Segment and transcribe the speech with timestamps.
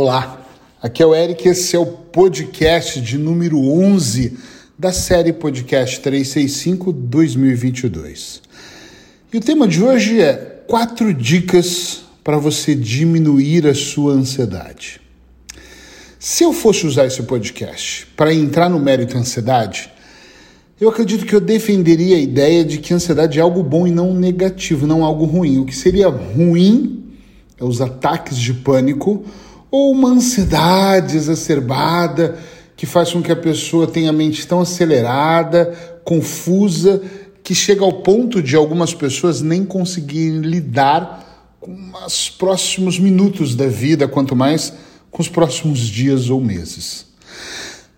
[0.00, 0.46] Olá,
[0.80, 4.38] aqui é o Eric, esse é o podcast de número 11
[4.78, 8.40] da série Podcast 365 2022.
[9.32, 10.34] E o tema de hoje é
[10.68, 15.00] quatro dicas para você diminuir a sua ansiedade.
[16.16, 19.90] Se eu fosse usar esse podcast para entrar no mérito ansiedade,
[20.80, 24.14] eu acredito que eu defenderia a ideia de que ansiedade é algo bom e não
[24.14, 25.58] negativo, não algo ruim.
[25.58, 27.04] O que seria ruim
[27.58, 29.24] é os ataques de pânico
[29.70, 32.38] ou uma ansiedade exacerbada
[32.76, 37.02] que faz com que a pessoa tenha a mente tão acelerada, confusa,
[37.42, 43.66] que chega ao ponto de algumas pessoas nem conseguirem lidar com os próximos minutos da
[43.66, 44.72] vida, quanto mais
[45.10, 47.06] com os próximos dias ou meses.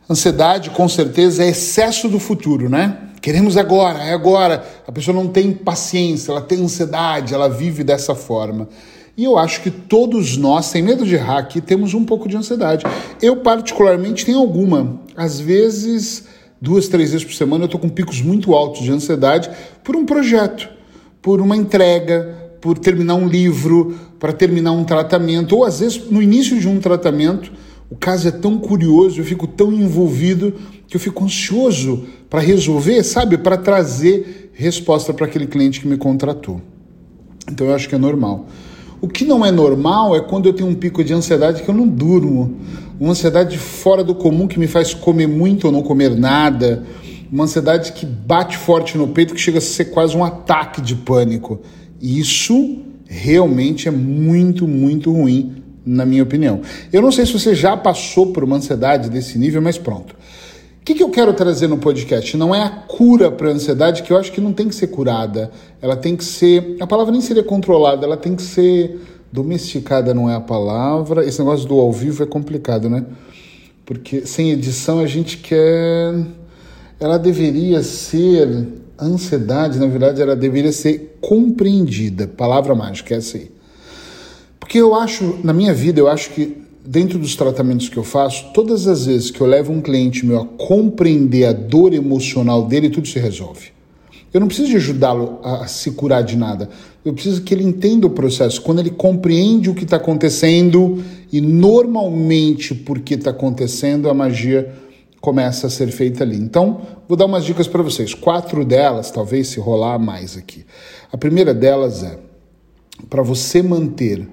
[0.09, 2.97] Ansiedade, com certeza, é excesso do futuro, né?
[3.21, 4.67] Queremos agora, é agora.
[4.87, 8.69] A pessoa não tem paciência, ela tem ansiedade, ela vive dessa forma.
[9.17, 12.37] E eu acho que todos nós, sem medo de errar aqui, temos um pouco de
[12.37, 12.85] ansiedade.
[13.21, 15.01] Eu, particularmente, tenho alguma.
[15.17, 16.27] Às vezes,
[16.61, 19.51] duas, três vezes por semana, eu estou com picos muito altos de ansiedade
[19.83, 20.69] por um projeto,
[21.21, 26.23] por uma entrega, por terminar um livro, para terminar um tratamento, ou às vezes no
[26.23, 27.53] início de um tratamento.
[27.91, 30.55] O caso é tão curioso, eu fico tão envolvido
[30.87, 33.37] que eu fico ansioso para resolver, sabe?
[33.37, 36.61] Para trazer resposta para aquele cliente que me contratou.
[37.51, 38.47] Então eu acho que é normal.
[39.01, 41.75] O que não é normal é quando eu tenho um pico de ansiedade que eu
[41.75, 42.57] não durmo,
[42.99, 46.85] uma ansiedade fora do comum que me faz comer muito ou não comer nada,
[47.33, 50.95] uma ansiedade que bate forte no peito que chega a ser quase um ataque de
[50.97, 51.61] pânico.
[52.01, 56.61] Isso realmente é muito, muito ruim, na minha opinião.
[56.93, 60.15] Eu não sei se você já passou por uma ansiedade desse nível, mas pronto.
[60.91, 62.37] Que, que, eu quero trazer no podcast?
[62.37, 64.89] Não é a cura para a ansiedade, que eu acho que não tem que ser
[64.89, 65.53] curada.
[65.81, 66.77] Ela tem que ser.
[66.81, 71.25] A palavra nem seria controlada, ela tem que ser domesticada, não é a palavra.
[71.25, 73.05] Esse negócio do ao vivo é complicado, né?
[73.87, 76.13] Porque sem edição a gente quer.
[76.99, 78.67] Ela deveria ser.
[78.99, 82.27] A ansiedade, na verdade, ela deveria ser compreendida.
[82.27, 83.49] Palavra mágica, é essa aí.
[84.59, 88.53] Porque eu acho, na minha vida, eu acho que dentro dos tratamentos que eu faço,
[88.53, 92.91] todas as vezes que eu levo um cliente meu a compreender a dor emocional dele,
[92.91, 93.69] tudo se resolve.
[94.33, 96.69] Eu não preciso ajudá-lo a se curar de nada.
[97.05, 98.63] Eu preciso que ele entenda o processo.
[98.63, 101.03] Quando ele compreende o que está acontecendo
[101.33, 104.73] e normalmente por que está acontecendo, a magia
[105.21, 106.37] começa a ser feita ali.
[106.37, 108.15] Então, vou dar umas dicas para vocês.
[108.15, 110.65] Quatro delas, talvez se rolar mais aqui.
[111.13, 112.17] A primeira delas é
[113.09, 114.29] para você manter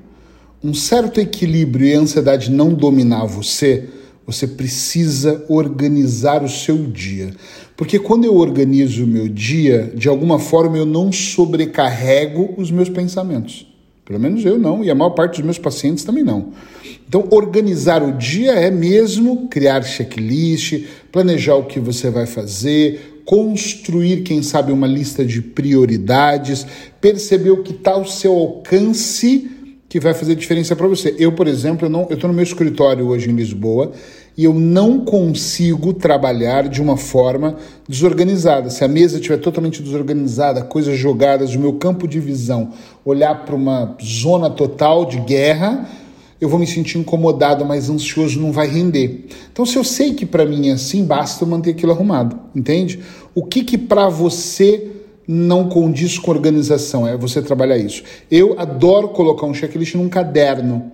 [0.63, 3.85] um certo equilíbrio e a ansiedade não dominar você,
[4.25, 7.33] você precisa organizar o seu dia.
[7.77, 12.89] Porque quando eu organizo o meu dia, de alguma forma eu não sobrecarrego os meus
[12.89, 13.67] pensamentos.
[14.03, 16.53] Pelo menos eu não, e a maior parte dos meus pacientes também não.
[17.07, 24.23] Então, organizar o dia é mesmo criar checklist, planejar o que você vai fazer, construir,
[24.23, 26.65] quem sabe, uma lista de prioridades,
[27.01, 29.56] perceber o que está ao seu alcance
[29.89, 31.15] que vai fazer diferença para você.
[31.17, 33.93] Eu, por exemplo, eu estou no meu escritório hoje em Lisboa
[34.37, 37.55] e eu não consigo trabalhar de uma forma
[37.87, 38.69] desorganizada.
[38.69, 42.73] Se a mesa estiver totalmente desorganizada, coisas jogadas, o meu campo de visão
[43.05, 45.89] olhar para uma zona total de guerra,
[46.39, 49.25] eu vou me sentir incomodado, mais ansioso, não vai render.
[49.51, 52.99] Então, se eu sei que para mim é assim, basta eu manter aquilo arrumado, entende?
[53.33, 54.96] O que que para você
[55.27, 58.03] não condiz com organização, é você trabalhar isso.
[58.31, 60.91] Eu adoro colocar um checklist num caderno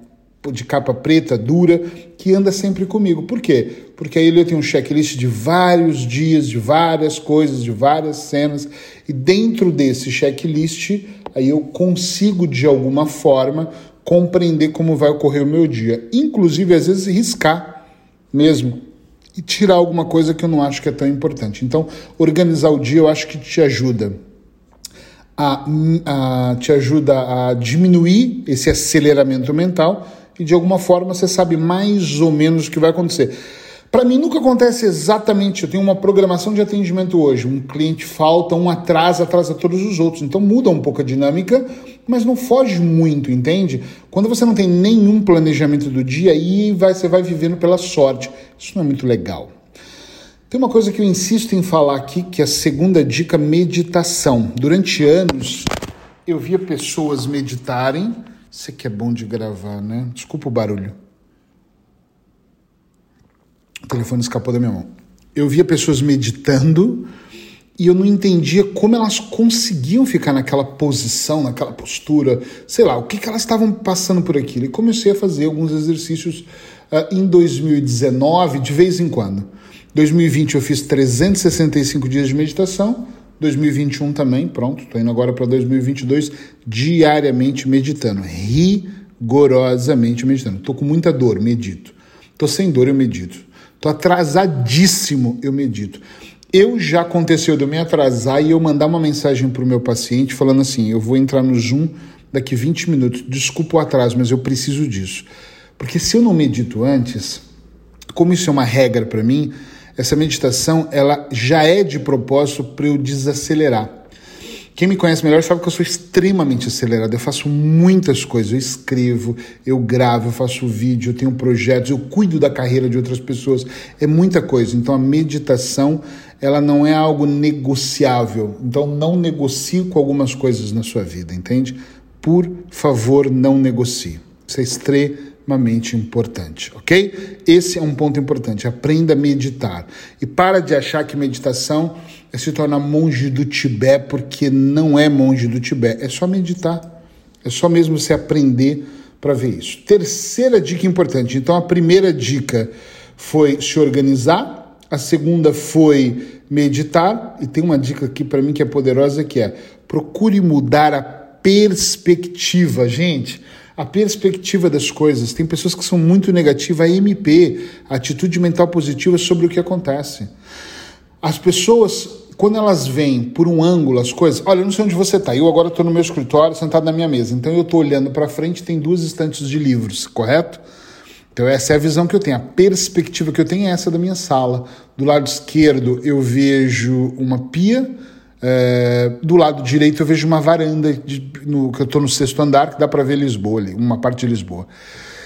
[0.51, 1.79] de capa preta, dura,
[2.17, 3.23] que anda sempre comigo.
[3.23, 3.85] Por quê?
[3.95, 8.67] Porque aí eu tenho um checklist de vários dias, de várias coisas, de várias cenas,
[9.07, 13.69] e dentro desse checklist, aí eu consigo de alguma forma
[14.03, 17.85] compreender como vai ocorrer o meu dia, inclusive às vezes riscar
[18.33, 18.92] mesmo
[19.35, 21.65] e tirar alguma coisa que eu não acho que é tão importante.
[21.65, 24.13] Então, organizar o dia eu acho que te ajuda
[25.35, 25.65] a,
[26.05, 30.07] a te ajuda a diminuir esse aceleramento mental
[30.39, 33.37] e de alguma forma você sabe mais ou menos o que vai acontecer.
[33.93, 38.55] Para mim nunca acontece exatamente, eu tenho uma programação de atendimento hoje, um cliente falta,
[38.55, 40.23] um atrasa, atrasa todos os outros.
[40.23, 41.63] Então muda um pouco a dinâmica,
[42.07, 43.83] mas não foge muito, entende?
[44.09, 48.31] Quando você não tem nenhum planejamento do dia, aí vai, você vai vivendo pela sorte.
[48.57, 49.51] Isso não é muito legal.
[50.49, 54.51] Tem uma coisa que eu insisto em falar aqui, que é a segunda dica, meditação.
[54.55, 55.65] Durante anos
[56.25, 58.11] eu via pessoas meditarem.
[58.49, 60.07] Isso aqui é bom de gravar, né?
[60.15, 61.02] Desculpa o barulho.
[63.83, 64.85] O telefone escapou da minha mão.
[65.35, 67.07] Eu via pessoas meditando
[67.77, 73.03] e eu não entendia como elas conseguiam ficar naquela posição, naquela postura, sei lá, o
[73.03, 74.65] que, que elas estavam passando por aquilo.
[74.65, 76.45] E comecei a fazer alguns exercícios
[76.91, 79.43] uh, em 2019, de vez em quando.
[79.95, 83.07] 2020 eu fiz 365 dias de meditação,
[83.39, 86.31] 2021 também, pronto, estou indo agora para 2022,
[86.65, 90.59] diariamente meditando, rigorosamente meditando.
[90.59, 91.93] Estou com muita dor, medito.
[92.31, 93.51] Estou sem dor, eu medito.
[93.83, 95.99] Estou atrasadíssimo, eu medito.
[96.53, 99.81] Eu já aconteceu de eu me atrasar e eu mandar uma mensagem para o meu
[99.81, 101.89] paciente falando assim: eu vou entrar no Zoom
[102.31, 103.25] daqui 20 minutos.
[103.27, 105.25] Desculpa o atraso, mas eu preciso disso.
[105.77, 107.41] Porque se eu não medito antes,
[108.13, 109.51] como isso é uma regra para mim,
[109.97, 114.02] essa meditação ela já é de propósito para eu desacelerar.
[114.75, 117.13] Quem me conhece melhor sabe que eu sou extremamente acelerado.
[117.13, 118.51] Eu faço muitas coisas.
[118.51, 122.97] Eu escrevo, eu gravo, eu faço vídeo, eu tenho projetos, eu cuido da carreira de
[122.97, 123.65] outras pessoas.
[123.99, 124.75] É muita coisa.
[124.75, 126.01] Então a meditação,
[126.41, 128.57] ela não é algo negociável.
[128.63, 131.77] Então não negocie com algumas coisas na sua vida, entende?
[132.19, 134.19] Por favor, não negocie.
[134.47, 137.37] Isso é extremamente importante, ok?
[137.45, 138.67] Esse é um ponto importante.
[138.67, 139.85] Aprenda a meditar.
[140.19, 141.95] E para de achar que meditação
[142.33, 146.81] é se tornar monge do Tibete, porque não é monge do Tibete, é só meditar.
[147.45, 148.83] É só mesmo você aprender
[149.21, 149.77] para ver isso.
[149.85, 151.37] Terceira dica importante.
[151.37, 152.71] Então, a primeira dica
[153.15, 158.63] foi se organizar, a segunda foi meditar, e tem uma dica aqui para mim que
[158.63, 159.55] é poderosa que é:
[159.87, 163.41] procure mudar a perspectiva, gente.
[163.77, 165.33] A perspectiva das coisas.
[165.33, 169.59] Tem pessoas que são muito negativas, a MP, a atitude mental positiva sobre o que
[169.59, 170.27] acontece.
[171.21, 174.95] As pessoas quando elas veem por um ângulo as coisas, olha, eu não sei onde
[174.95, 177.79] você está, eu agora estou no meu escritório, sentado na minha mesa, então eu estou
[177.79, 180.59] olhando para frente, tem duas estantes de livros, correto?
[181.31, 183.89] Então essa é a visão que eu tenho, a perspectiva que eu tenho é essa
[183.89, 184.65] da minha sala.
[184.95, 187.89] Do lado esquerdo eu vejo uma pia,
[188.41, 192.41] é, do lado direito eu vejo uma varanda, de, no, que eu estou no sexto
[192.41, 194.67] andar, que dá para ver Lisboa ali, uma parte de Lisboa.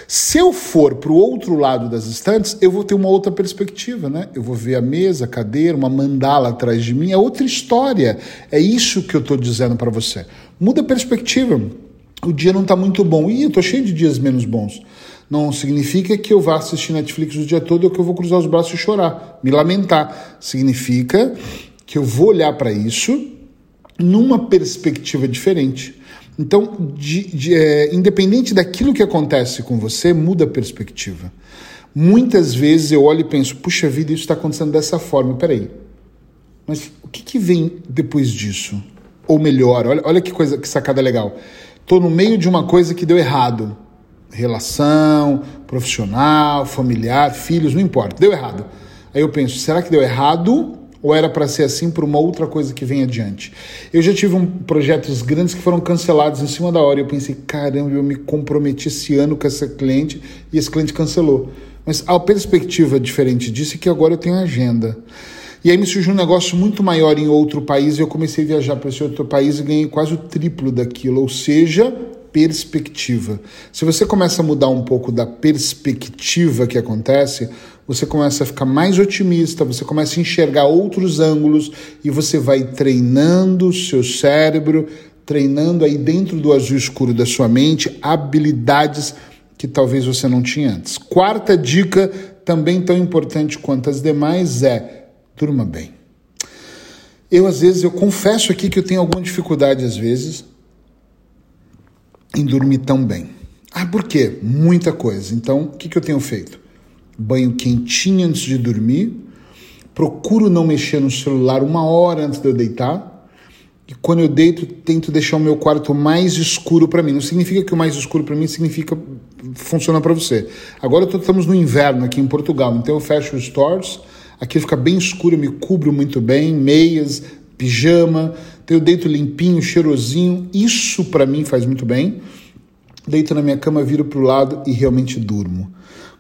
[0.08, 4.10] Se eu for para o outro lado das estantes, eu vou ter uma outra perspectiva,
[4.10, 4.30] né?
[4.34, 8.18] Eu vou ver a mesa, a cadeira, uma mandala atrás de mim, é outra história.
[8.50, 10.26] É isso que eu estou dizendo para você.
[10.58, 11.62] Muda a perspectiva.
[12.26, 13.30] O dia não está muito bom.
[13.30, 14.82] Ih, eu estou cheio de dias menos bons.
[15.30, 18.40] Não significa que eu vá assistir Netflix o dia todo ou que eu vou cruzar
[18.40, 20.38] os braços e chorar, me lamentar.
[20.40, 21.36] Significa
[21.86, 23.28] que eu vou olhar para isso
[24.00, 26.00] numa perspectiva diferente.
[26.38, 31.32] Então, de, de, é, independente daquilo que acontece com você, muda a perspectiva.
[31.96, 35.36] Muitas vezes eu olho e penso, puxa vida, isso está acontecendo dessa forma.
[35.36, 35.70] Peraí,
[36.68, 38.82] mas o que, que vem depois disso?
[39.28, 41.36] Ou melhor, olha, olha que coisa, que sacada legal.
[41.82, 43.76] Estou no meio de uma coisa que deu errado.
[44.30, 48.66] Relação, profissional, familiar, filhos, não importa, deu errado.
[49.14, 52.46] Aí eu penso, será que deu errado ou era para ser assim por uma outra
[52.46, 53.54] coisa que vem adiante?
[53.94, 57.00] Eu já tive um, projetos grandes que foram cancelados em cima da hora.
[57.00, 60.22] E eu pensei, caramba, eu me comprometi esse ano com essa cliente
[60.52, 61.50] e esse cliente cancelou.
[61.86, 64.98] Mas a perspectiva diferente disso é que agora eu tenho agenda.
[65.64, 68.48] E aí me surgiu um negócio muito maior em outro país e eu comecei a
[68.48, 71.22] viajar para esse outro país e ganhei quase o triplo daquilo.
[71.22, 71.94] Ou seja,
[72.38, 73.42] perspectiva.
[73.74, 77.50] Se você começa a mudar um pouco da perspectiva que acontece,
[77.88, 81.72] você começa a ficar mais otimista, você começa a enxergar outros ângulos
[82.04, 84.86] e você vai treinando o seu cérebro,
[85.26, 89.16] treinando aí dentro do azul escuro da sua mente habilidades
[89.58, 90.96] que talvez você não tinha antes.
[91.00, 92.08] Quarta dica,
[92.46, 95.92] também tão importante quanto as demais, é durma bem.
[97.32, 100.46] Eu às vezes eu confesso aqui que eu tenho alguma dificuldade às vezes
[102.38, 103.30] em dormir tão bem.
[103.74, 104.38] Ah, por quê?
[104.42, 105.34] Muita coisa.
[105.34, 106.60] Então, o que, que eu tenho feito?
[107.18, 109.14] Banho quentinho antes de dormir,
[109.94, 113.16] procuro não mexer no celular uma hora antes de eu deitar.
[113.88, 117.14] E quando eu deito, tento deixar o meu quarto mais escuro para mim.
[117.14, 118.98] Não significa que o mais escuro para mim significa
[119.56, 120.48] funciona para você.
[120.82, 124.00] Agora tô, estamos no inverno aqui em Portugal, então eu fecho os stores,
[124.40, 127.24] aqui fica bem escuro, eu me cubro muito bem, meias,
[127.58, 128.34] pijama,
[128.68, 132.20] então eu deito limpinho, cheirosinho, isso para mim faz muito bem.
[133.08, 135.72] Deito na minha cama, viro para o lado e realmente durmo.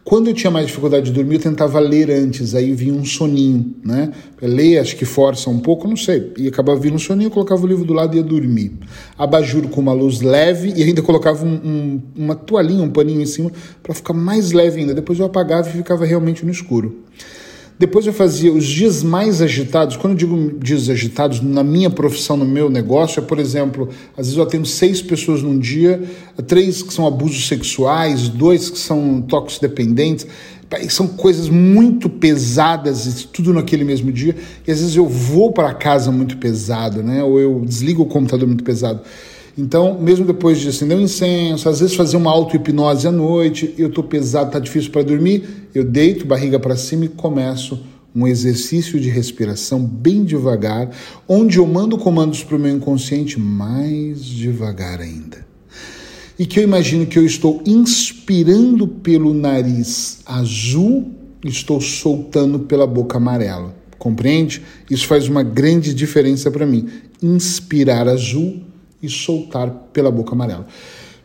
[0.01, 3.75] Quando eu tinha mais dificuldade de dormir, eu tentava ler antes, aí vinha um soninho,
[3.83, 4.13] né?
[4.41, 6.31] Ler, acho que força um pouco, não sei.
[6.37, 8.71] E acabava vindo um soninho, eu colocava o livro do lado e ia dormir.
[9.17, 13.25] Abajur com uma luz leve e ainda colocava um, um, uma toalhinha, um paninho em
[13.25, 13.51] cima
[13.83, 14.93] para ficar mais leve ainda.
[14.93, 17.03] Depois eu apagava e ficava realmente no escuro.
[17.79, 19.95] Depois eu fazia os dias mais agitados.
[19.95, 24.25] Quando eu digo dias agitados, na minha profissão, no meu negócio, é, por exemplo, às
[24.25, 26.01] vezes eu atendo seis pessoas num dia,
[26.47, 30.25] três que são abusos sexuais, dois que são tóxicos dependentes.
[30.89, 34.35] são coisas muito pesadas, tudo naquele mesmo dia,
[34.67, 37.23] e às vezes eu vou para casa muito pesado, né?
[37.23, 39.01] Ou eu desligo o computador muito pesado.
[39.57, 43.87] Então, mesmo depois de acender um incenso, às vezes fazer uma auto-hipnose à noite, eu
[43.87, 47.79] estou pesado, está difícil para dormir, eu deito barriga para cima e começo
[48.15, 50.91] um exercício de respiração bem devagar,
[51.27, 55.45] onde eu mando comandos para o meu inconsciente mais devagar ainda.
[56.37, 61.11] E que eu imagino que eu estou inspirando pelo nariz azul,
[61.43, 63.75] estou soltando pela boca amarela.
[63.97, 64.61] Compreende?
[64.89, 66.87] Isso faz uma grande diferença para mim.
[67.21, 68.66] Inspirar azul
[69.01, 70.67] e soltar pela boca amarela.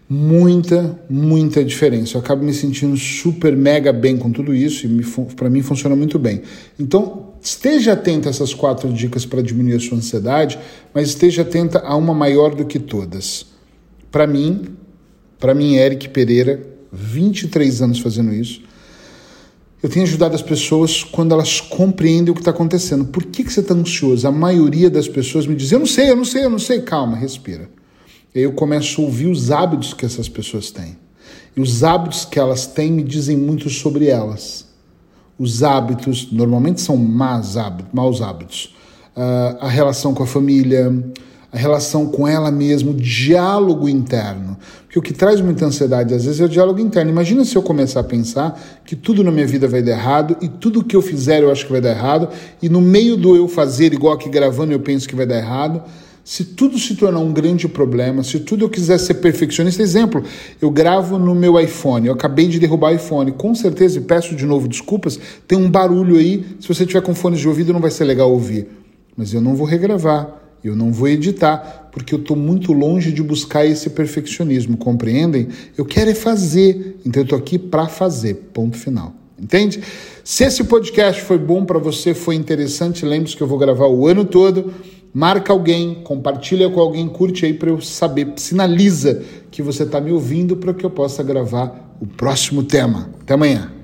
[0.08, 2.16] Muita, muita diferença.
[2.16, 5.02] Eu acabo me sentindo super, mega bem com tudo isso e
[5.34, 6.42] para mim funciona muito bem.
[6.78, 10.58] Então, esteja atento a essas quatro dicas para diminuir a sua ansiedade,
[10.92, 13.46] mas esteja atenta a uma maior do que todas.
[14.10, 14.76] Para mim,
[15.38, 18.62] para mim, Eric Pereira, 23 anos fazendo isso,
[19.82, 23.06] eu tenho ajudado as pessoas quando elas compreendem o que está acontecendo.
[23.06, 24.28] Por que, que você está ansioso?
[24.28, 26.82] A maioria das pessoas me diz: Eu não sei, eu não sei, eu não sei.
[26.82, 27.68] Calma, respira.
[28.32, 30.96] E aí eu começo a ouvir os hábitos que essas pessoas têm.
[31.56, 34.66] E os hábitos que elas têm me dizem muito sobre elas.
[35.36, 37.92] Os hábitos, normalmente são maus hábitos.
[37.92, 38.74] Maus hábitos.
[39.16, 40.92] Uh, a relação com a família,
[41.52, 44.56] a relação com ela mesma, o diálogo interno.
[44.92, 47.10] Porque o que traz muita ansiedade às vezes é o diálogo interno.
[47.10, 50.48] Imagina se eu começar a pensar que tudo na minha vida vai dar errado e
[50.48, 52.28] tudo que eu fizer eu acho que vai dar errado,
[52.60, 55.82] e no meio do eu fazer, igual aqui gravando, eu penso que vai dar errado.
[56.22, 60.22] Se tudo se tornar um grande problema, se tudo eu quiser ser perfeccionista, exemplo,
[60.60, 64.36] eu gravo no meu iPhone, eu acabei de derrubar o iPhone, com certeza, e peço
[64.36, 65.18] de novo desculpas,
[65.48, 68.30] tem um barulho aí, se você tiver com fones de ouvido não vai ser legal
[68.30, 68.68] ouvir.
[69.16, 73.22] Mas eu não vou regravar eu não vou editar, porque eu estou muito longe de
[73.22, 75.48] buscar esse perfeccionismo, compreendem?
[75.76, 79.14] Eu quero é fazer, então eu estou aqui para fazer, ponto final.
[79.38, 79.80] Entende?
[80.22, 84.06] Se esse podcast foi bom para você, foi interessante, lembre-se que eu vou gravar o
[84.06, 84.72] ano todo.
[85.12, 90.12] Marca alguém, compartilha com alguém, curte aí para eu saber, sinaliza que você está me
[90.12, 93.10] ouvindo para que eu possa gravar o próximo tema.
[93.20, 93.81] Até amanhã.